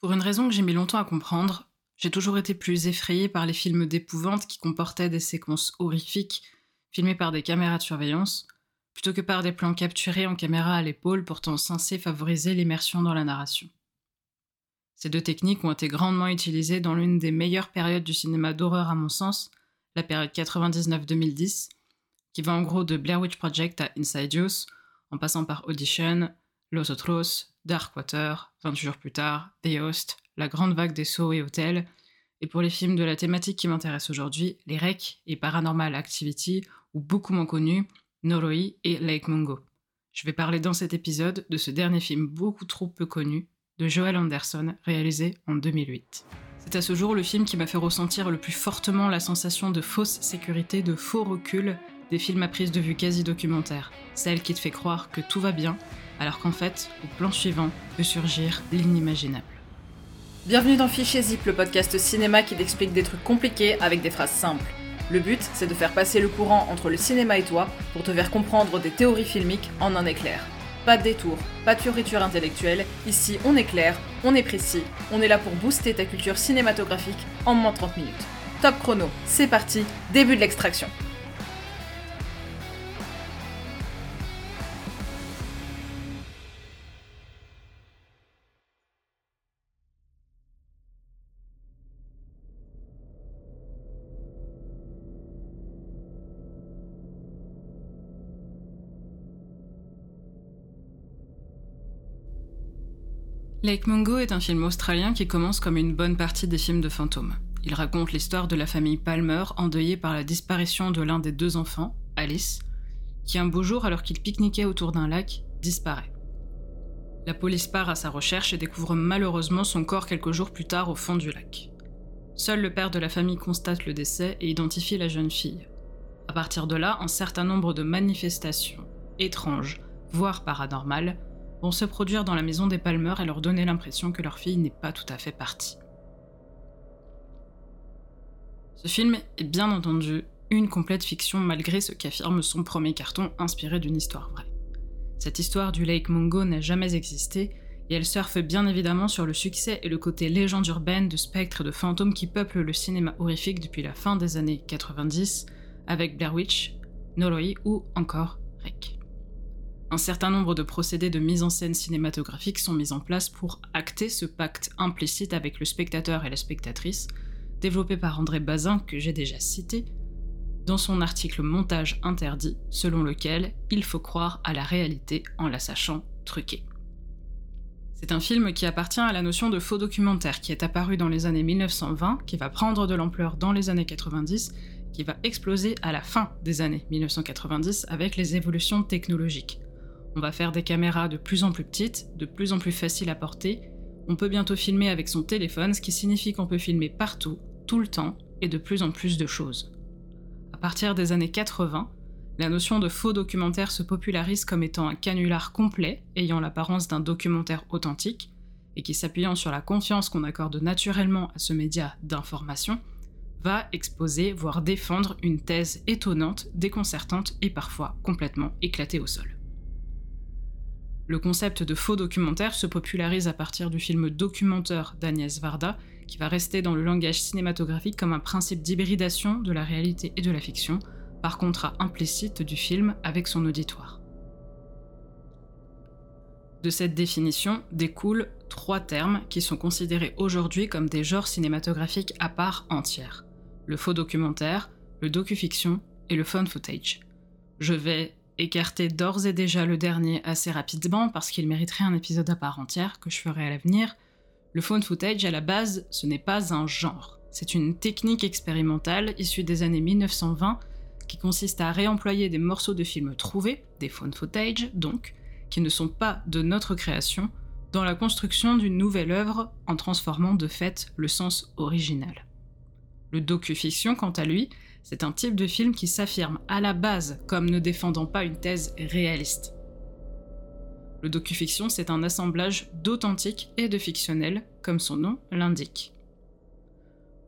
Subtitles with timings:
[0.00, 3.46] Pour une raison que j'ai mis longtemps à comprendre, j'ai toujours été plus effrayée par
[3.46, 6.44] les films d'épouvante qui comportaient des séquences horrifiques
[6.92, 8.46] filmées par des caméras de surveillance,
[8.94, 13.12] plutôt que par des plans capturés en caméra à l'épaule pourtant censés favoriser l'immersion dans
[13.12, 13.68] la narration.
[14.94, 18.88] Ces deux techniques ont été grandement utilisées dans l'une des meilleures périodes du cinéma d'horreur
[18.88, 19.50] à mon sens,
[19.96, 21.70] la période 99-2010,
[22.32, 24.66] qui va en gros de Blair Witch Project à Inside Use,
[25.10, 26.32] en passant par Audition,
[26.70, 31.42] Los Otros, Darkwater, 28 jours plus tard, The Host, La Grande Vague des Sauts et
[31.42, 31.86] Hôtels,
[32.40, 36.64] et pour les films de la thématique qui m'intéresse aujourd'hui, Les Rec et Paranormal Activity,
[36.94, 37.86] ou beaucoup moins connus,
[38.22, 39.60] Noroi et Lake Mungo.
[40.12, 43.48] Je vais parler dans cet épisode de ce dernier film beaucoup trop peu connu
[43.78, 46.24] de Joel Anderson, réalisé en 2008.
[46.60, 49.70] C'est à ce jour le film qui m'a fait ressentir le plus fortement la sensation
[49.70, 51.78] de fausse sécurité, de faux recul
[52.10, 55.40] des films à prise de vue quasi documentaire, celle qui te fait croire que tout
[55.40, 55.76] va bien
[56.20, 59.44] alors qu'en fait, au plan suivant peut surgir l'inimaginable.
[60.46, 64.30] Bienvenue dans Fichier Zip, le podcast cinéma qui t'explique des trucs compliqués avec des phrases
[64.30, 64.64] simples.
[65.10, 68.12] Le but, c'est de faire passer le courant entre le cinéma et toi pour te
[68.12, 70.44] faire comprendre des théories filmiques en un éclair.
[70.84, 74.82] Pas de détour, pas de fioriture intellectuelle, ici on est clair, on est précis,
[75.12, 78.26] on est là pour booster ta culture cinématographique en moins de 30 minutes.
[78.62, 80.88] Top chrono, c'est parti, début de l'extraction.
[103.64, 106.88] Lake Mungo est un film australien qui commence comme une bonne partie des films de
[106.88, 107.34] fantômes.
[107.64, 111.56] Il raconte l'histoire de la famille Palmer endeuillée par la disparition de l'un des deux
[111.56, 112.60] enfants, Alice,
[113.24, 116.12] qui un beau jour, alors qu'il pique-niquait autour d'un lac, disparaît.
[117.26, 120.88] La police part à sa recherche et découvre malheureusement son corps quelques jours plus tard
[120.88, 121.70] au fond du lac.
[122.36, 125.66] Seul le père de la famille constate le décès et identifie la jeune fille.
[126.28, 128.86] À partir de là, un certain nombre de manifestations
[129.18, 129.80] étranges,
[130.12, 131.18] voire paranormales,
[131.62, 134.56] vont se produire dans la maison des Palmer et leur donner l'impression que leur fille
[134.56, 135.76] n'est pas tout à fait partie.
[138.76, 143.80] Ce film est bien entendu une complète fiction malgré ce qu'affirme son premier carton inspiré
[143.80, 144.50] d'une histoire vraie.
[145.18, 147.50] Cette histoire du Lake Mungo n'a jamais existé
[147.90, 151.62] et elle surfe bien évidemment sur le succès et le côté légende urbaine de spectres
[151.62, 155.46] et de fantômes qui peuplent le cinéma horrifique depuis la fin des années 90
[155.86, 156.74] avec Blair Witch,
[157.16, 158.97] Noroi ou encore Rec
[159.90, 163.60] un certain nombre de procédés de mise en scène cinématographique sont mis en place pour
[163.72, 167.08] acter ce pacte implicite avec le spectateur et la spectatrice,
[167.60, 169.86] développé par André Bazin que j'ai déjà cité,
[170.66, 175.58] dans son article Montage interdit, selon lequel il faut croire à la réalité en la
[175.58, 176.64] sachant truquée.
[177.94, 181.08] C'est un film qui appartient à la notion de faux documentaire qui est apparu dans
[181.08, 184.52] les années 1920, qui va prendre de l'ampleur dans les années 90,
[184.92, 189.58] qui va exploser à la fin des années 1990 avec les évolutions technologiques.
[190.18, 193.08] On va faire des caméras de plus en plus petites, de plus en plus faciles
[193.08, 193.60] à porter.
[194.08, 197.78] On peut bientôt filmer avec son téléphone, ce qui signifie qu'on peut filmer partout, tout
[197.78, 199.70] le temps, et de plus en plus de choses.
[200.52, 201.88] À partir des années 80,
[202.36, 206.98] la notion de faux documentaire se popularise comme étant un canular complet, ayant l'apparence d'un
[206.98, 208.32] documentaire authentique,
[208.74, 212.80] et qui s'appuyant sur la confiance qu'on accorde naturellement à ce média d'information,
[213.44, 219.37] va exposer, voire défendre une thèse étonnante, déconcertante et parfois complètement éclatée au sol.
[221.08, 226.18] Le concept de faux documentaire se popularise à partir du film documentaire d'Agnès Varda, qui
[226.18, 230.30] va rester dans le langage cinématographique comme un principe d'hybridation de la réalité et de
[230.30, 230.78] la fiction,
[231.22, 234.02] par contrat implicite du film avec son auditoire.
[236.62, 242.28] De cette définition découlent trois termes qui sont considérés aujourd'hui comme des genres cinématographiques à
[242.28, 243.24] part entière.
[243.64, 244.70] Le faux documentaire,
[245.00, 245.80] le docu-fiction
[246.10, 247.00] et le phone footage.
[247.60, 252.30] Je vais écarter d'ores et déjà le dernier assez rapidement parce qu'il mériterait un épisode
[252.30, 253.96] à part entière que je ferai à l'avenir.
[254.52, 257.18] Le phone footage, à la base, ce n'est pas un genre.
[257.30, 260.60] C'est une technique expérimentale issue des années 1920
[261.06, 265.14] qui consiste à réemployer des morceaux de films trouvés, des phone footage donc,
[265.50, 267.30] qui ne sont pas de notre création,
[267.72, 272.24] dans la construction d'une nouvelle œuvre en transformant de fait le sens original.
[273.10, 274.48] Le docu-fiction, quant à lui,
[274.88, 278.40] c'est un type de film qui s'affirme à la base comme ne défendant pas une
[278.40, 279.52] thèse réaliste.
[281.02, 285.92] Le docu-fiction, c'est un assemblage d'authentique et de fictionnel, comme son nom l'indique.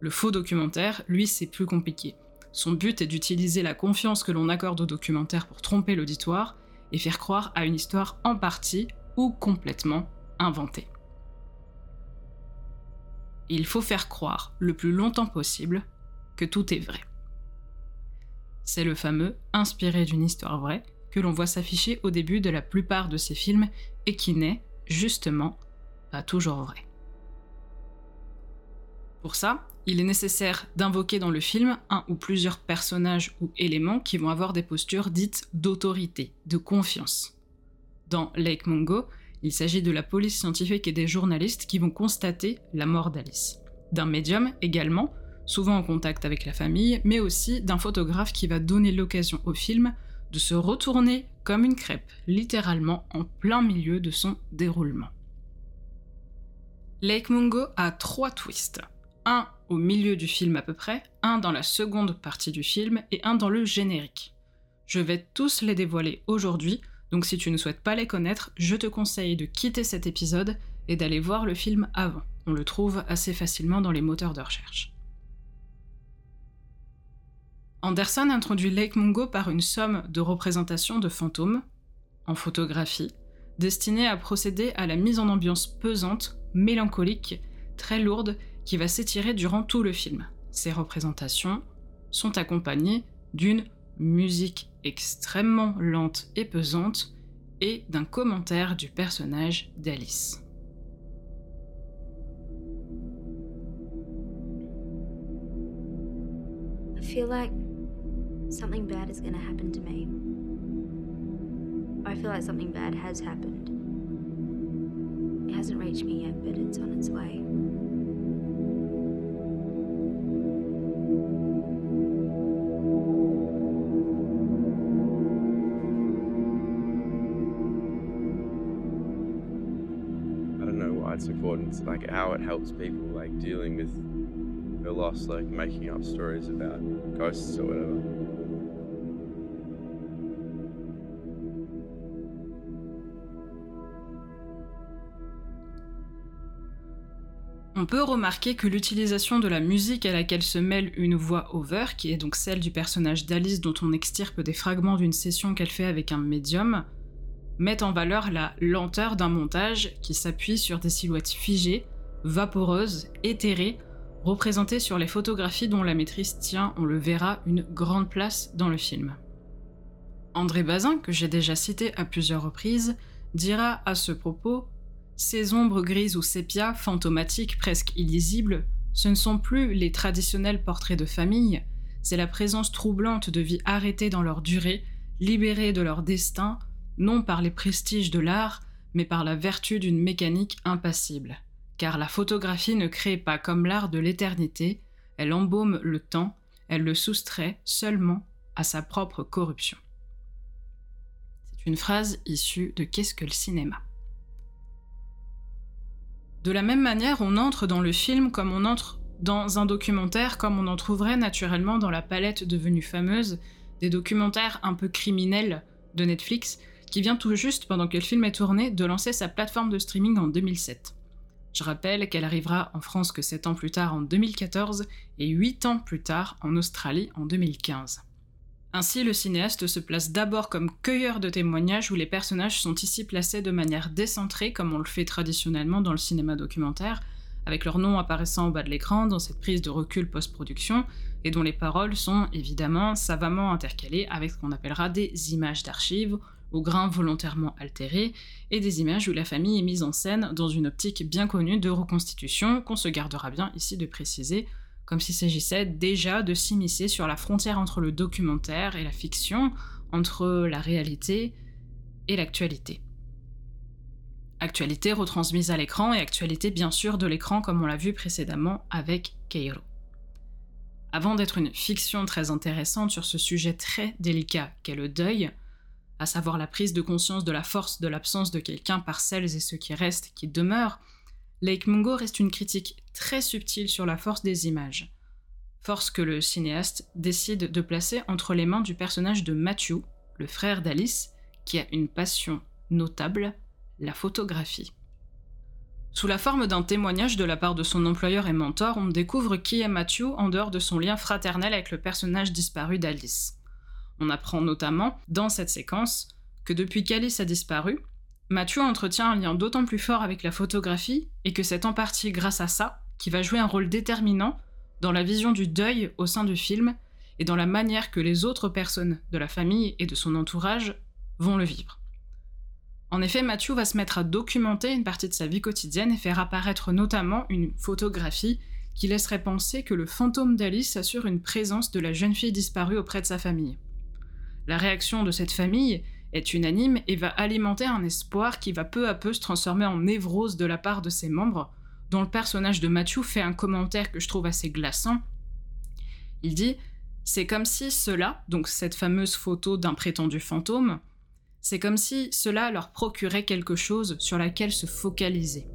[0.01, 2.15] Le faux documentaire, lui, c'est plus compliqué.
[2.51, 6.57] Son but est d'utiliser la confiance que l'on accorde au documentaire pour tromper l'auditoire
[6.93, 10.09] et faire croire à une histoire en partie ou complètement
[10.39, 10.89] inventée.
[13.51, 15.83] Il faut faire croire, le plus longtemps possible,
[16.39, 17.01] que tout est vrai.
[18.73, 22.63] C'est le fameux inspiré d'une histoire vraie que l'on voit s'afficher au début de la
[22.63, 23.69] plupart de ces films
[24.07, 25.59] et qui n'est, justement,
[26.13, 26.87] pas toujours vrai.
[29.23, 33.99] Pour ça, il est nécessaire d'invoquer dans le film un ou plusieurs personnages ou éléments
[33.99, 37.37] qui vont avoir des postures dites d'autorité, de confiance.
[38.09, 39.09] Dans Lake Mungo,
[39.43, 43.59] il s'agit de la police scientifique et des journalistes qui vont constater la mort d'Alice.
[43.91, 45.13] D'un médium également,
[45.51, 49.53] souvent en contact avec la famille, mais aussi d'un photographe qui va donner l'occasion au
[49.53, 49.95] film
[50.33, 55.09] de se retourner comme une crêpe, littéralement en plein milieu de son déroulement.
[57.03, 58.81] Lake Mungo a trois twists.
[59.25, 63.03] Un au milieu du film à peu près, un dans la seconde partie du film
[63.11, 64.35] et un dans le générique.
[64.87, 66.81] Je vais tous les dévoiler aujourd'hui,
[67.11, 70.57] donc si tu ne souhaites pas les connaître, je te conseille de quitter cet épisode
[70.87, 72.23] et d'aller voir le film avant.
[72.47, 74.90] On le trouve assez facilement dans les moteurs de recherche.
[77.83, 81.63] Anderson introduit Lake Mungo par une somme de représentations de fantômes,
[82.27, 83.11] en photographie,
[83.59, 87.41] destinée à procéder à la mise en ambiance pesante, mélancolique,
[87.79, 88.37] très lourde,
[88.67, 90.27] qui va s'étirer durant tout le film.
[90.51, 91.63] Ces représentations
[92.11, 93.65] sont accompagnées d'une
[93.99, 97.15] musique extrêmement lente et pesante
[97.63, 100.43] et d'un commentaire du personnage d'Alice.
[108.51, 110.09] Something bad is going to happen to me.
[112.05, 113.69] I feel like something bad has happened.
[115.49, 117.45] It hasn't reached me yet, but it's on its way.
[130.61, 134.93] I don't know why it's important, like how it helps people like dealing with their
[134.93, 136.81] loss, like making up stories about
[137.17, 138.10] ghosts or whatever.
[147.81, 151.87] On peut remarquer que l'utilisation de la musique à laquelle se mêle une voix over,
[151.97, 155.71] qui est donc celle du personnage d'Alice dont on extirpe des fragments d'une session qu'elle
[155.71, 156.85] fait avec un médium,
[157.59, 161.87] met en valeur la lenteur d'un montage qui s'appuie sur des silhouettes figées,
[162.23, 163.79] vaporeuses, éthérées,
[164.25, 168.69] représentées sur les photographies dont la maîtrise tient, on le verra, une grande place dans
[168.69, 169.17] le film.
[170.35, 172.99] André Bazin, que j'ai déjà cité à plusieurs reprises,
[173.33, 174.69] dira à ce propos
[175.21, 178.65] ces ombres grises ou sépia, fantomatiques, presque illisibles,
[178.95, 181.63] ce ne sont plus les traditionnels portraits de famille,
[182.01, 184.83] c'est la présence troublante de vies arrêtées dans leur durée,
[185.21, 186.59] libérées de leur destin,
[186.97, 188.63] non par les prestiges de l'art,
[188.95, 191.37] mais par la vertu d'une mécanique impassible.
[191.77, 194.81] Car la photographie ne crée pas comme l'art de l'éternité,
[195.19, 196.35] elle embaume le temps,
[196.69, 198.27] elle le soustrait seulement
[198.57, 199.77] à sa propre corruption.
[201.59, 203.83] C'est une phrase issue de Qu'est-ce que le cinéma?
[206.43, 210.39] De la même manière, on entre dans le film comme on entre dans un documentaire,
[210.39, 213.39] comme on en trouverait naturellement dans la palette devenue fameuse
[213.81, 215.63] des documentaires un peu criminels
[215.95, 216.59] de Netflix,
[216.91, 219.79] qui vient tout juste, pendant que le film est tourné, de lancer sa plateforme de
[219.79, 220.95] streaming en 2007.
[221.53, 224.87] Je rappelle qu'elle arrivera en France que 7 ans plus tard en 2014
[225.19, 228.03] et 8 ans plus tard en Australie en 2015.
[228.73, 233.05] Ainsi, le cinéaste se place d'abord comme cueilleur de témoignages où les personnages sont ici
[233.05, 237.01] placés de manière décentrée comme on le fait traditionnellement dans le cinéma documentaire,
[237.47, 240.85] avec leur nom apparaissant au bas de l'écran dans cette prise de recul post-production,
[241.25, 246.17] et dont les paroles sont évidemment savamment intercalées avec ce qu'on appellera des images d'archives,
[246.53, 248.13] au grain volontairement altéré,
[248.53, 251.59] et des images où la famille est mise en scène dans une optique bien connue
[251.59, 254.47] de reconstitution qu'on se gardera bien ici de préciser
[254.91, 259.53] comme s'il s'agissait déjà de s'immiscer sur la frontière entre le documentaire et la fiction,
[259.93, 261.33] entre la réalité
[262.09, 262.81] et l'actualité.
[264.41, 268.65] Actualité retransmise à l'écran et actualité bien sûr de l'écran comme on l'a vu précédemment
[268.69, 269.61] avec Keiro.
[270.91, 275.31] Avant d'être une fiction très intéressante sur ce sujet très délicat qu'est le deuil,
[276.01, 279.37] à savoir la prise de conscience de la force de l'absence de quelqu'un par celles
[279.37, 280.81] et ceux qui restent, qui demeurent,
[281.43, 284.93] Lake Mungo reste une critique très subtile sur la force des images.
[285.63, 289.83] Force que le cinéaste décide de placer entre les mains du personnage de Matthew,
[290.19, 291.11] le frère d'Alice,
[291.47, 293.35] qui a une passion notable,
[293.79, 294.73] la photographie.
[295.93, 299.37] Sous la forme d'un témoignage de la part de son employeur et mentor, on découvre
[299.37, 303.39] qui est Matthew en dehors de son lien fraternel avec le personnage disparu d'Alice.
[303.99, 306.09] On apprend notamment, dans cette séquence,
[306.45, 307.81] que depuis qu'Alice a disparu,
[308.33, 312.13] Mathieu entretient un lien d'autant plus fort avec la photographie et que c'est en partie
[312.13, 314.37] grâce à ça qui va jouer un rôle déterminant
[314.81, 316.77] dans la vision du deuil au sein du film
[317.19, 320.77] et dans la manière que les autres personnes de la famille et de son entourage
[321.19, 321.81] vont le vivre.
[322.93, 325.97] En effet, Matthew va se mettre à documenter une partie de sa vie quotidienne et
[325.97, 328.39] faire apparaître notamment une photographie
[328.77, 332.79] qui laisserait penser que le fantôme d'Alice assure une présence de la jeune fille disparue
[332.79, 333.59] auprès de sa famille.
[334.47, 338.89] La réaction de cette famille est unanime et va alimenter un espoir qui va peu
[338.89, 341.53] à peu se transformer en névrose de la part de ses membres,
[341.91, 344.99] dont le personnage de Matthew fait un commentaire que je trouve assez glaçant.
[346.23, 346.57] Il dit
[347.05, 350.81] C'est comme si cela, donc cette fameuse photo d'un prétendu fantôme,
[351.41, 355.47] c'est comme si cela leur procurait quelque chose sur laquelle se focaliser.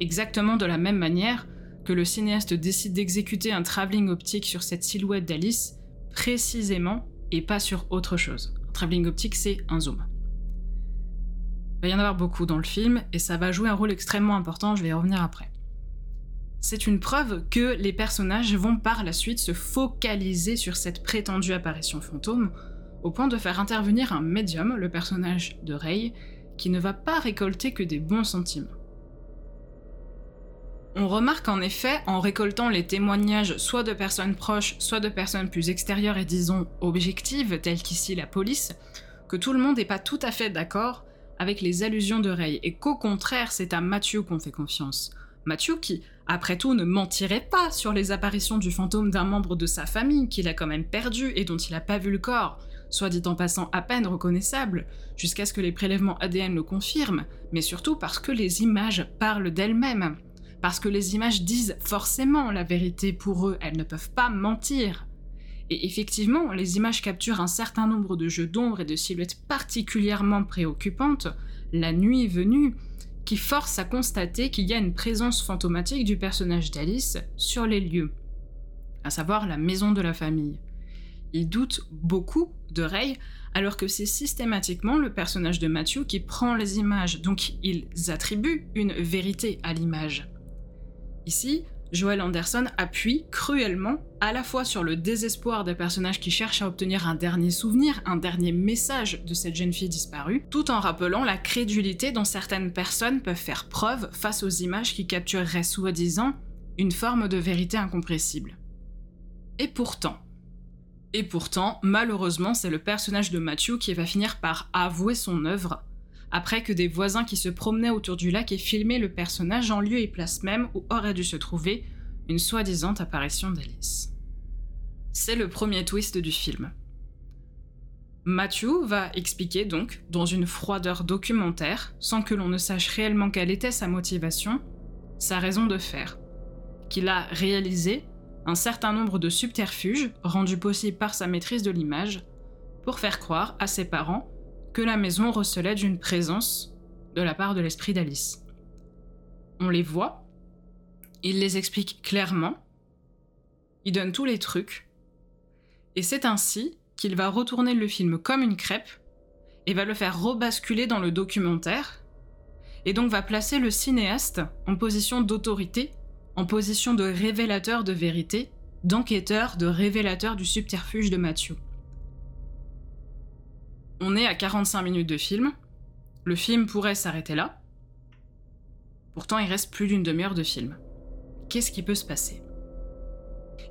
[0.00, 1.46] Exactement de la même manière
[1.84, 5.76] que le cinéaste décide d'exécuter un travelling optique sur cette silhouette d'Alice,
[6.12, 8.55] précisément et pas sur autre chose.
[8.76, 10.04] Travelling optique, c'est un zoom.
[11.76, 13.90] Il va y en avoir beaucoup dans le film et ça va jouer un rôle
[13.90, 15.50] extrêmement important, je vais y revenir après.
[16.60, 21.54] C'est une preuve que les personnages vont par la suite se focaliser sur cette prétendue
[21.54, 22.52] apparition fantôme,
[23.02, 26.12] au point de faire intervenir un médium, le personnage de Ray,
[26.58, 28.75] qui ne va pas récolter que des bons sentiments.
[30.98, 35.50] On remarque en effet, en récoltant les témoignages soit de personnes proches, soit de personnes
[35.50, 38.72] plus extérieures et disons objectives, telles qu'ici la police,
[39.28, 41.04] que tout le monde n'est pas tout à fait d'accord
[41.38, 45.10] avec les allusions de et qu'au contraire, c'est à Matthew qu'on fait confiance.
[45.44, 49.66] Matthew qui, après tout, ne mentirait pas sur les apparitions du fantôme d'un membre de
[49.66, 52.58] sa famille qu'il a quand même perdu et dont il n'a pas vu le corps,
[52.88, 54.86] soit dit en passant à peine reconnaissable,
[55.18, 59.50] jusqu'à ce que les prélèvements ADN le confirment, mais surtout parce que les images parlent
[59.50, 60.16] d'elles-mêmes
[60.66, 65.06] parce que les images disent forcément la vérité pour eux, elles ne peuvent pas mentir.
[65.70, 70.42] Et effectivement, les images capturent un certain nombre de jeux d'ombre et de silhouettes particulièrement
[70.42, 71.28] préoccupantes,
[71.72, 72.74] la nuit venue,
[73.24, 77.78] qui forcent à constater qu'il y a une présence fantomatique du personnage d'Alice sur les
[77.78, 78.10] lieux,
[79.04, 80.58] à savoir la maison de la famille.
[81.32, 83.18] Ils doutent beaucoup de Ray,
[83.54, 88.66] alors que c'est systématiquement le personnage de Matthew qui prend les images, donc ils attribuent
[88.74, 90.28] une vérité à l'image.
[91.26, 96.62] Ici, Joel Anderson appuie cruellement à la fois sur le désespoir des personnages qui cherchent
[96.62, 100.80] à obtenir un dernier souvenir, un dernier message de cette jeune fille disparue, tout en
[100.80, 106.34] rappelant la crédulité dont certaines personnes peuvent faire preuve face aux images qui captureraient soi-disant
[106.78, 108.56] une forme de vérité incompressible.
[109.58, 110.18] Et pourtant,
[111.12, 115.82] et pourtant, malheureusement, c'est le personnage de Matthew qui va finir par avouer son œuvre
[116.30, 119.80] après que des voisins qui se promenaient autour du lac aient filmé le personnage en
[119.80, 121.84] lieu et place même où aurait dû se trouver
[122.28, 124.12] une soi-disant apparition d'Alice.
[125.12, 126.72] C'est le premier twist du film.
[128.24, 133.52] Matthew va expliquer donc, dans une froideur documentaire, sans que l'on ne sache réellement quelle
[133.52, 134.60] était sa motivation,
[135.18, 136.18] sa raison de faire,
[136.90, 138.04] qu'il a réalisé
[138.44, 142.24] un certain nombre de subterfuges rendus possibles par sa maîtrise de l'image
[142.82, 144.28] pour faire croire à ses parents
[144.76, 146.74] que la maison recelait d'une présence
[147.14, 148.44] de la part de l'esprit d'Alice.
[149.58, 150.22] On les voit,
[151.22, 152.62] il les explique clairement,
[153.86, 154.86] il donne tous les trucs,
[155.94, 158.90] et c'est ainsi qu'il va retourner le film comme une crêpe
[159.64, 162.02] et va le faire rebasculer dans le documentaire,
[162.84, 165.92] et donc va placer le cinéaste en position d'autorité,
[166.36, 168.50] en position de révélateur de vérité,
[168.84, 171.54] d'enquêteur, de révélateur du subterfuge de Matthew.
[174.08, 175.50] On est à 45 minutes de film.
[176.22, 177.58] Le film pourrait s'arrêter là.
[179.14, 180.78] Pourtant, il reste plus d'une demi-heure de film.
[181.48, 182.40] Qu'est-ce qui peut se passer?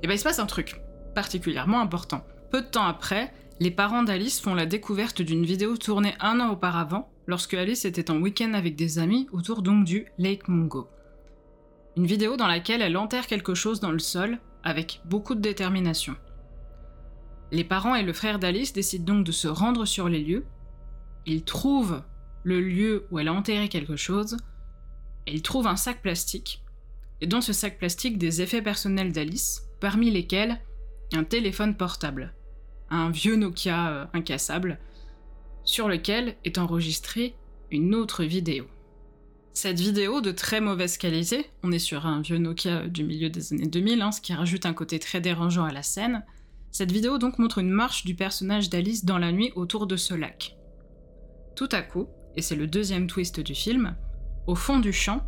[0.02, 0.78] Eh bien, il se passe un truc
[1.14, 2.22] particulièrement important.
[2.50, 6.50] Peu de temps après, les parents d'Alice font la découverte d'une vidéo tournée un an
[6.50, 10.90] auparavant, lorsque Alice était en week-end avec des amis autour donc du Lake Mungo.
[11.96, 16.14] Une vidéo dans laquelle elle enterre quelque chose dans le sol avec beaucoup de détermination.
[17.52, 20.44] Les parents et le frère d'Alice décident donc de se rendre sur les lieux.
[21.26, 22.02] Ils trouvent
[22.42, 24.36] le lieu où elle a enterré quelque chose,
[25.26, 26.62] et ils trouvent un sac plastique,
[27.20, 30.60] et dans ce sac plastique des effets personnels d'Alice, parmi lesquels
[31.12, 32.34] un téléphone portable,
[32.90, 34.78] un vieux Nokia euh, incassable,
[35.64, 37.34] sur lequel est enregistrée
[37.70, 38.66] une autre vidéo.
[39.52, 43.52] Cette vidéo de très mauvaise qualité, on est sur un vieux Nokia du milieu des
[43.52, 46.24] années 2000, hein, ce qui rajoute un côté très dérangeant à la scène,
[46.70, 50.14] cette vidéo donc montre une marche du personnage d'Alice dans la nuit autour de ce
[50.14, 50.56] lac.
[51.54, 53.96] Tout à coup, et c'est le deuxième twist du film,
[54.46, 55.26] au fond du champ,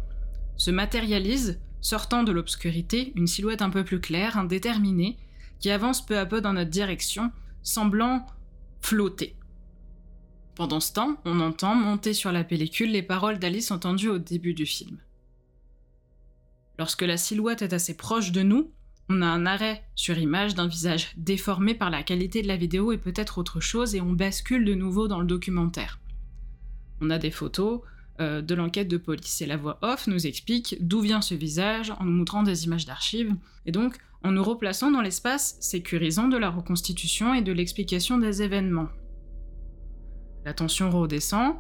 [0.56, 5.16] se matérialise, sortant de l'obscurité, une silhouette un peu plus claire, indéterminée,
[5.58, 8.26] qui avance peu à peu dans notre direction, semblant
[8.80, 9.36] flotter.
[10.54, 14.54] Pendant ce temps, on entend monter sur la pellicule les paroles d'Alice entendues au début
[14.54, 14.98] du film.
[16.78, 18.72] Lorsque la silhouette est assez proche de nous,
[19.08, 22.92] on a un arrêt sur image d'un visage déformé par la qualité de la vidéo
[22.92, 25.98] et peut-être autre chose, et on bascule de nouveau dans le documentaire.
[27.00, 27.80] On a des photos
[28.20, 31.92] euh, de l'enquête de police et la voix off nous explique d'où vient ce visage
[31.98, 33.34] en nous montrant des images d'archives,
[33.64, 38.42] et donc en nous replaçant dans l'espace sécurisant de la reconstitution et de l'explication des
[38.42, 38.88] événements.
[40.44, 41.56] La tension redescend,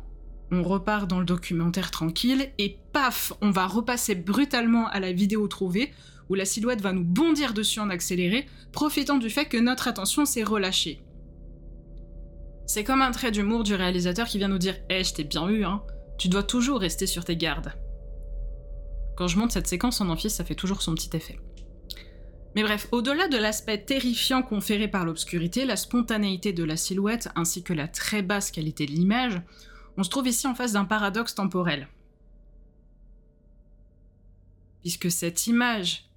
[0.50, 5.46] on repart dans le documentaire tranquille, et paf, on va repasser brutalement à la vidéo
[5.46, 5.92] trouvée,
[6.28, 10.24] où la silhouette va nous bondir dessus en accéléré, profitant du fait que notre attention
[10.24, 11.02] s'est relâchée.
[12.66, 15.48] C'est comme un trait d'humour du réalisateur qui vient nous dire Eh, je t'ai bien
[15.48, 15.82] eu, hein,
[16.18, 17.72] tu dois toujours rester sur tes gardes.
[19.16, 21.40] Quand je monte cette séquence en amphi, ça fait toujours son petit effet.
[22.54, 27.62] Mais bref, au-delà de l'aspect terrifiant conféré par l'obscurité, la spontanéité de la silhouette ainsi
[27.62, 29.40] que la très basse qualité de l'image,
[29.96, 31.88] on se trouve ici en face d'un paradoxe temporel.
[34.80, 36.07] Puisque cette image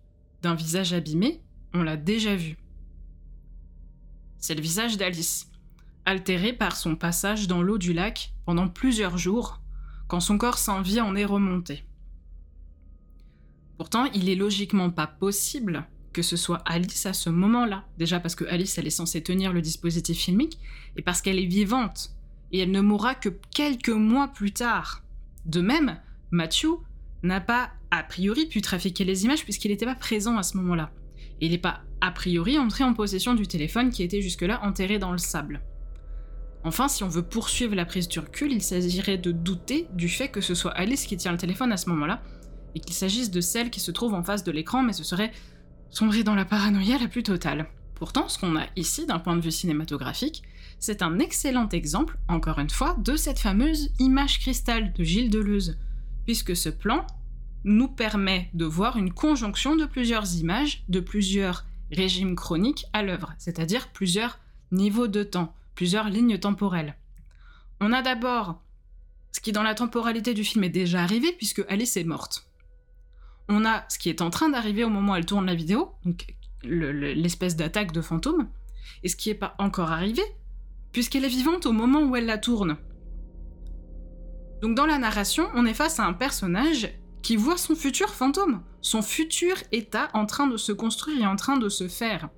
[0.42, 1.42] d'un visage abîmé,
[1.74, 2.58] on l'a déjà vu.
[4.38, 5.50] C'est le visage d'Alice,
[6.06, 9.62] altéré par son passage dans l'eau du lac pendant plusieurs jours,
[10.08, 11.86] quand son corps sans vie en est remonté.
[13.78, 17.86] Pourtant, il est logiquement pas possible que ce soit Alice à ce moment-là.
[17.98, 20.60] Déjà parce que Alice, elle est censée tenir le dispositif filmique,
[20.98, 22.14] et parce qu'elle est vivante,
[22.52, 25.04] et elle ne mourra que quelques mois plus tard.
[25.46, 26.00] De même,
[26.32, 26.80] Matthew
[27.24, 30.92] n'a pas a priori pu trafiquer les images puisqu'il n'était pas présent à ce moment-là.
[31.40, 35.12] Il n'est pas a priori entré en possession du téléphone qui était jusque-là enterré dans
[35.12, 35.62] le sable.
[36.64, 40.30] Enfin, si on veut poursuivre la prise du recul, il s'agirait de douter du fait
[40.30, 42.22] que ce soit Alice qui tient le téléphone à ce moment-là,
[42.76, 45.32] et qu'il s'agisse de celle qui se trouve en face de l'écran, mais ce serait
[45.90, 47.68] sombrer dans la paranoïa la plus totale.
[47.96, 50.44] Pourtant, ce qu'on a ici d'un point de vue cinématographique,
[50.80, 55.78] c'est un excellent exemple, encore une fois, de cette fameuse image cristal de Gilles Deleuze,
[56.26, 57.06] puisque ce plan
[57.64, 63.34] nous permet de voir une conjonction de plusieurs images, de plusieurs régimes chroniques à l'œuvre,
[63.38, 64.40] c'est-à-dire plusieurs
[64.72, 66.96] niveaux de temps, plusieurs lignes temporelles.
[67.80, 68.62] On a d'abord
[69.32, 72.48] ce qui dans la temporalité du film est déjà arrivé puisque Alice est morte.
[73.50, 75.94] On a ce qui est en train d'arriver au moment où elle tourne la vidéo,
[76.06, 78.48] donc l'espèce d'attaque de fantôme,
[79.04, 80.22] et ce qui n'est pas encore arrivé
[80.92, 82.78] puisqu'elle est vivante au moment où elle la tourne.
[84.62, 86.90] Donc dans la narration, on est face à un personnage
[87.22, 91.36] qui voit son futur fantôme, son futur état en train de se construire et en
[91.36, 92.30] train de se faire.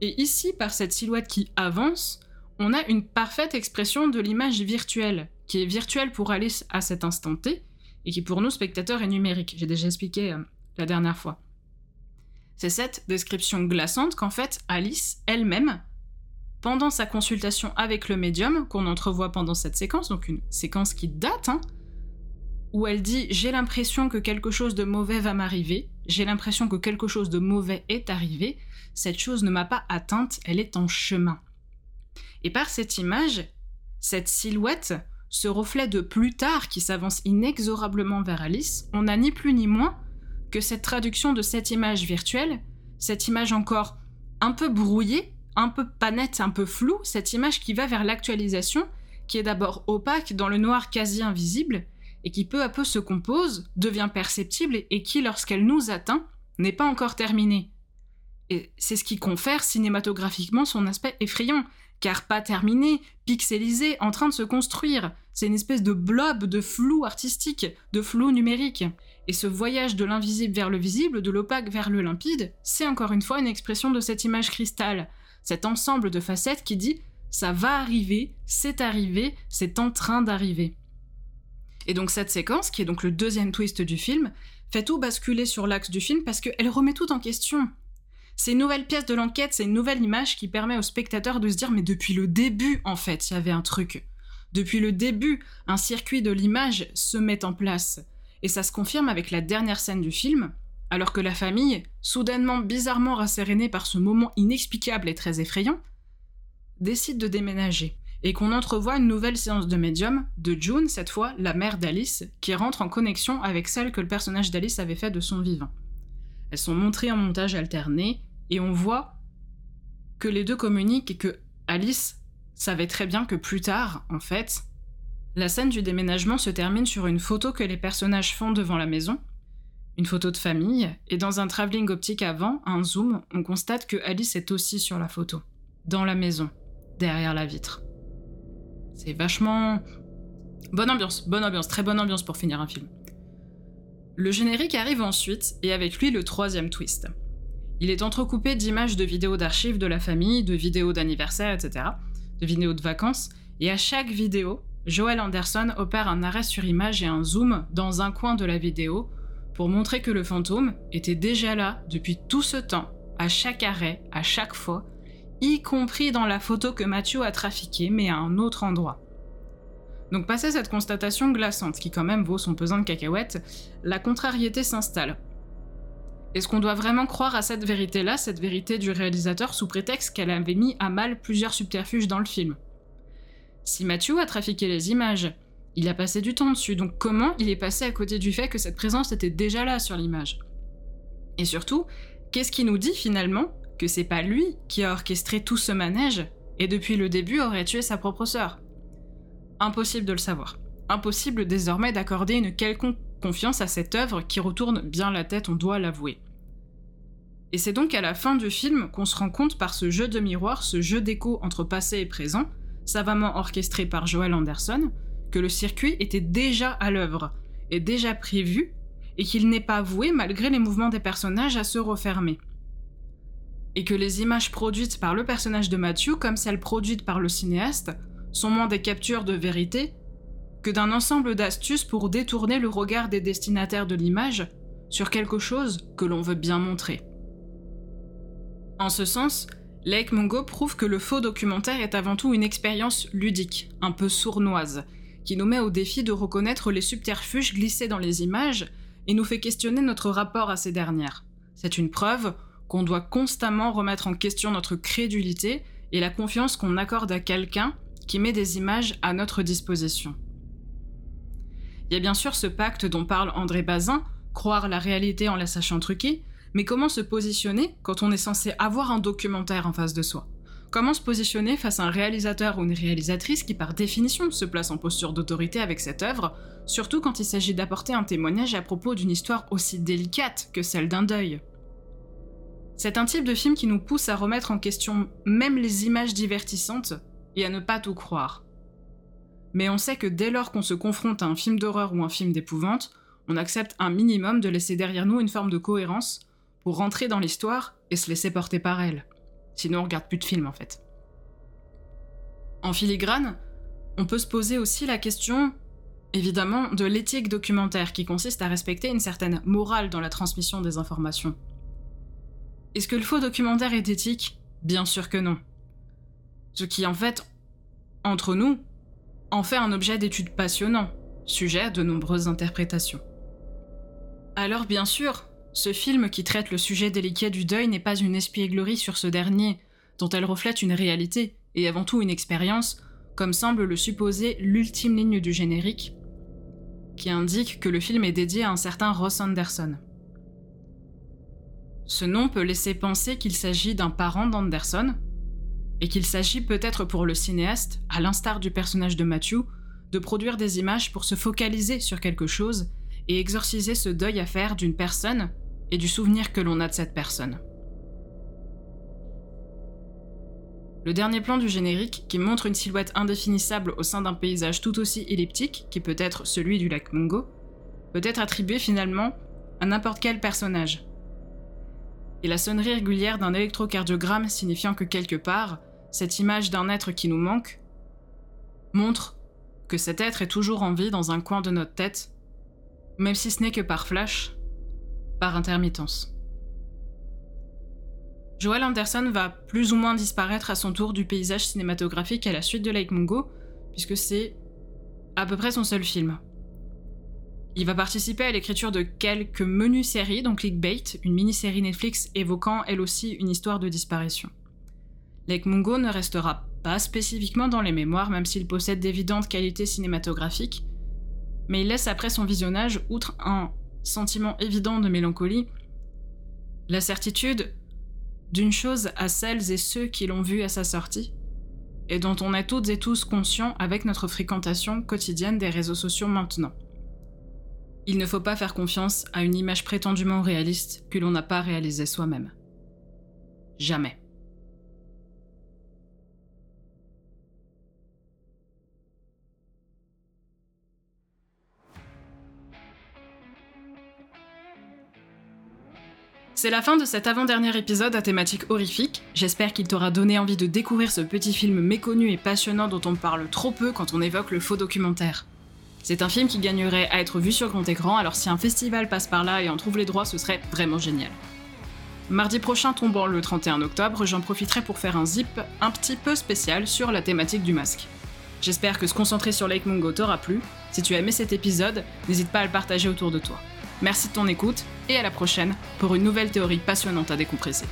[0.00, 2.20] Et ici, par cette silhouette qui avance,
[2.58, 7.04] on a une parfaite expression de l'image virtuelle, qui est virtuelle pour Alice à cet
[7.04, 7.64] instant T,
[8.04, 9.54] et qui pour nous spectateurs est numérique.
[9.56, 10.38] J'ai déjà expliqué euh,
[10.76, 11.40] la dernière fois.
[12.56, 15.80] C'est cette description glaçante qu'en fait Alice elle-même,
[16.60, 21.08] pendant sa consultation avec le médium, qu'on entrevoit pendant cette séquence, donc une séquence qui
[21.08, 21.60] date, hein,
[22.72, 26.76] où elle dit J'ai l'impression que quelque chose de mauvais va m'arriver, j'ai l'impression que
[26.76, 28.58] quelque chose de mauvais est arrivé,
[28.94, 31.40] cette chose ne m'a pas atteinte, elle est en chemin.
[32.42, 33.48] Et par cette image,
[34.00, 34.94] cette silhouette,
[35.28, 39.66] ce reflet de plus tard qui s'avance inexorablement vers Alice, on n'a ni plus ni
[39.66, 39.98] moins
[40.50, 42.60] que cette traduction de cette image virtuelle,
[42.98, 43.98] cette image encore
[44.40, 48.04] un peu brouillée, un peu pas nette, un peu floue, cette image qui va vers
[48.04, 48.88] l'actualisation,
[49.26, 51.84] qui est d'abord opaque dans le noir quasi invisible,
[52.24, 56.24] et qui peu à peu se compose, devient perceptible et qui, lorsqu'elle nous atteint,
[56.58, 57.70] n'est pas encore terminée.
[58.50, 61.64] Et c'est ce qui confère cinématographiquement son aspect effrayant,
[62.00, 65.12] car pas terminé, pixelisé, en train de se construire.
[65.32, 68.84] C'est une espèce de blob de flou artistique, de flou numérique.
[69.26, 73.12] Et ce voyage de l'invisible vers le visible, de l'opaque vers le limpide, c'est encore
[73.12, 75.08] une fois une expression de cette image cristal,
[75.48, 80.74] cet ensemble de facettes qui dit ça va arriver, c'est arrivé, c'est en train d'arriver.
[81.86, 84.30] Et donc cette séquence, qui est donc le deuxième twist du film,
[84.70, 87.66] fait tout basculer sur l'axe du film parce qu'elle remet tout en question.
[88.36, 91.48] C'est une nouvelle pièce de l'enquête, c'est une nouvelle image qui permet au spectateur de
[91.48, 94.04] se dire mais depuis le début en fait il y avait un truc.
[94.52, 98.00] Depuis le début, un circuit de l'image se met en place.
[98.42, 100.52] Et ça se confirme avec la dernière scène du film,
[100.90, 105.80] alors que la famille, soudainement bizarrement rassérénée par ce moment inexplicable et très effrayant,
[106.80, 111.34] décide de déménager et qu'on entrevoit une nouvelle séance de médium de June, cette fois
[111.38, 115.10] la mère d'Alice, qui rentre en connexion avec celle que le personnage d'Alice avait fait
[115.10, 115.70] de son vivant.
[116.50, 119.14] Elles sont montrées en montage alterné et on voit
[120.18, 122.20] que les deux communiquent et que Alice
[122.54, 124.64] savait très bien que plus tard, en fait,
[125.36, 128.86] la scène du déménagement se termine sur une photo que les personnages font devant la
[128.86, 129.20] maison,
[129.98, 133.96] une photo de famille, et dans un travelling optique avant, un zoom, on constate que
[134.04, 135.42] Alice est aussi sur la photo,
[135.86, 136.50] dans la maison,
[137.00, 137.82] derrière la vitre.
[138.94, 139.82] C'est vachement.
[140.72, 142.86] Bonne ambiance, bonne ambiance, très bonne ambiance pour finir un film.
[144.14, 147.08] Le générique arrive ensuite, et avec lui le troisième twist.
[147.80, 151.86] Il est entrecoupé d'images de vidéos d'archives de la famille, de vidéos d'anniversaire, etc.,
[152.40, 157.02] de vidéos de vacances, et à chaque vidéo, Joel Anderson opère un arrêt sur image
[157.02, 159.10] et un zoom dans un coin de la vidéo
[159.58, 164.00] pour montrer que le fantôme était déjà là depuis tout ce temps, à chaque arrêt,
[164.12, 164.86] à chaque fois,
[165.40, 169.02] y compris dans la photo que Mathieu a trafiquée, mais à un autre endroit.
[170.12, 173.42] Donc passé cette constatation glaçante, qui quand même vaut son pesant de cacahuètes,
[173.82, 175.18] la contrariété s'installe.
[176.36, 180.30] Est-ce qu'on doit vraiment croire à cette vérité-là, cette vérité du réalisateur, sous prétexte qu'elle
[180.30, 182.54] avait mis à mal plusieurs subterfuges dans le film?
[183.64, 185.34] Si Mathieu a trafiqué les images,
[185.78, 188.48] il a passé du temps dessus, donc comment il est passé à côté du fait
[188.48, 190.40] que cette présence était déjà là sur l'image?
[191.38, 191.86] Et surtout,
[192.32, 196.26] qu'est-ce qui nous dit finalement que c'est pas lui qui a orchestré tout ce manège
[196.58, 198.58] et depuis le début aurait tué sa propre sœur?
[199.60, 200.58] Impossible de le savoir.
[200.88, 205.54] Impossible désormais d'accorder une quelconque confiance à cette œuvre qui retourne bien la tête, on
[205.54, 206.18] doit l'avouer.
[207.52, 210.08] Et c'est donc à la fin du film qu'on se rend compte par ce jeu
[210.08, 212.46] de miroir, ce jeu d'écho entre passé et présent,
[212.84, 214.90] savamment orchestré par Joel Anderson,
[215.30, 217.32] que le circuit était déjà à l'œuvre,
[217.70, 218.72] et déjà prévu,
[219.18, 222.38] et qu'il n'est pas voué, malgré les mouvements des personnages, à se refermer.
[223.74, 227.28] Et que les images produites par le personnage de Matthew, comme celles produites par le
[227.28, 227.90] cinéaste,
[228.32, 229.94] sont moins des captures de vérité
[230.62, 234.48] que d'un ensemble d'astuces pour détourner le regard des destinataires de l'image
[234.90, 237.02] sur quelque chose que l'on veut bien montrer.
[238.78, 239.46] En ce sens,
[239.84, 244.08] Lake Mungo prouve que le faux documentaire est avant tout une expérience ludique, un peu
[244.08, 244.84] sournoise,
[245.28, 248.72] qui nous met au défi de reconnaître les subterfuges glissés dans les images
[249.06, 251.26] et nous fait questionner notre rapport à ces dernières.
[251.54, 252.32] C'est une preuve
[252.66, 255.62] qu'on doit constamment remettre en question notre crédulité
[255.92, 257.74] et la confiance qu'on accorde à quelqu'un
[258.06, 260.14] qui met des images à notre disposition.
[261.90, 265.36] Il y a bien sûr ce pacte dont parle André Bazin, croire la réalité en
[265.36, 266.22] la sachant truquer,
[266.54, 270.26] mais comment se positionner quand on est censé avoir un documentaire en face de soi?
[270.70, 274.70] Comment se positionner face à un réalisateur ou une réalisatrice qui par définition se place
[274.70, 278.94] en posture d'autorité avec cette œuvre, surtout quand il s'agit d'apporter un témoignage à propos
[278.94, 281.40] d'une histoire aussi délicate que celle d'un deuil?
[282.76, 286.12] C'est un type de film qui nous pousse à remettre en question même les images
[286.12, 286.92] divertissantes
[287.34, 288.44] et à ne pas tout croire.
[289.54, 292.10] Mais on sait que dès lors qu'on se confronte à un film d'horreur ou un
[292.10, 292.90] film d'épouvante,
[293.26, 296.20] on accepte un minimum de laisser derrière nous une forme de cohérence
[296.62, 299.06] pour rentrer dans l'histoire et se laisser porter par elle.
[299.58, 300.80] Sinon on regarde plus de films en fait.
[302.62, 303.36] En filigrane,
[303.98, 305.52] on peut se poser aussi la question,
[306.12, 310.78] évidemment, de l'éthique documentaire qui consiste à respecter une certaine morale dans la transmission des
[310.78, 311.34] informations.
[312.76, 314.38] Est-ce que le faux documentaire est éthique?
[314.62, 315.38] Bien sûr que non.
[316.52, 317.26] Ce qui en fait,
[318.04, 318.58] entre nous,
[319.32, 320.90] en fait un objet d'étude passionnant,
[321.26, 323.00] sujet de nombreuses interprétations.
[324.36, 325.27] Alors bien sûr,
[325.58, 329.08] ce film qui traite le sujet délicat du deuil n'est pas une espièglerie sur ce
[329.08, 329.58] dernier,
[329.98, 332.80] dont elle reflète une réalité, et avant tout une expérience,
[333.16, 335.94] comme semble le supposer l'ultime ligne du générique,
[336.96, 339.74] qui indique que le film est dédié à un certain Ross Anderson.
[341.86, 344.94] Ce nom peut laisser penser qu'il s'agit d'un parent d'Anderson,
[345.80, 349.42] et qu'il s'agit peut-être pour le cinéaste, à l'instar du personnage de Matthew,
[349.90, 352.70] de produire des images pour se focaliser sur quelque chose
[353.08, 355.30] et exorciser ce deuil à faire d'une personne
[355.70, 357.38] et du souvenir que l'on a de cette personne.
[360.84, 364.78] Le dernier plan du générique, qui montre une silhouette indéfinissable au sein d'un paysage tout
[364.78, 367.26] aussi elliptique, qui peut être celui du lac Mungo,
[367.92, 369.14] peut être attribué finalement
[369.60, 370.86] à n'importe quel personnage.
[372.22, 375.58] Et la sonnerie régulière d'un électrocardiogramme signifiant que quelque part,
[375.90, 377.60] cette image d'un être qui nous manque,
[378.72, 379.18] montre
[379.68, 382.12] que cet être est toujours en vie dans un coin de notre tête,
[382.98, 384.37] même si ce n'est que par flash,
[385.18, 386.14] par intermittence.
[388.38, 392.42] Joel Anderson va plus ou moins disparaître à son tour du paysage cinématographique à la
[392.42, 393.28] suite de Lake Mungo,
[393.72, 394.36] puisque c'est
[395.16, 396.18] à peu près son seul film.
[397.56, 402.62] Il va participer à l'écriture de quelques menus séries, donc Clickbait, une mini-série Netflix évoquant
[402.68, 404.30] elle aussi une histoire de disparition.
[405.26, 410.64] Lake Mungo ne restera pas spécifiquement dans les mémoires, même s'il possède d'évidentes qualités cinématographiques,
[411.48, 413.50] mais il laisse après son visionnage, outre un
[413.88, 415.48] sentiment évident de mélancolie,
[416.68, 417.54] la certitude
[418.32, 421.14] d'une chose à celles et ceux qui l'ont vu à sa sortie,
[421.88, 426.08] et dont on est toutes et tous conscients avec notre fréquentation quotidienne des réseaux sociaux
[426.08, 426.52] maintenant.
[427.86, 431.40] Il ne faut pas faire confiance à une image prétendument réaliste que l'on n'a pas
[431.40, 432.32] réalisée soi-même.
[433.58, 433.98] Jamais.
[446.40, 449.02] C'est la fin de cet avant-dernier épisode à thématique horrifique.
[449.12, 452.94] J'espère qu'il t'aura donné envie de découvrir ce petit film méconnu et passionnant dont on
[452.94, 455.26] parle trop peu quand on évoque le faux documentaire.
[455.82, 458.88] C'est un film qui gagnerait à être vu sur grand écran, alors si un festival
[458.88, 461.10] passe par là et en trouve les droits, ce serait vraiment génial.
[462.08, 466.14] Mardi prochain tombant le 31 octobre, j'en profiterai pour faire un zip un petit peu
[466.14, 467.88] spécial sur la thématique du masque.
[468.42, 470.38] J'espère que se concentrer sur Lake Mungo t'aura plu.
[470.70, 473.40] Si tu as aimé cet épisode, n'hésite pas à le partager autour de toi.
[473.82, 477.66] Merci de ton écoute et à la prochaine pour une nouvelle théorie passionnante à décompresser.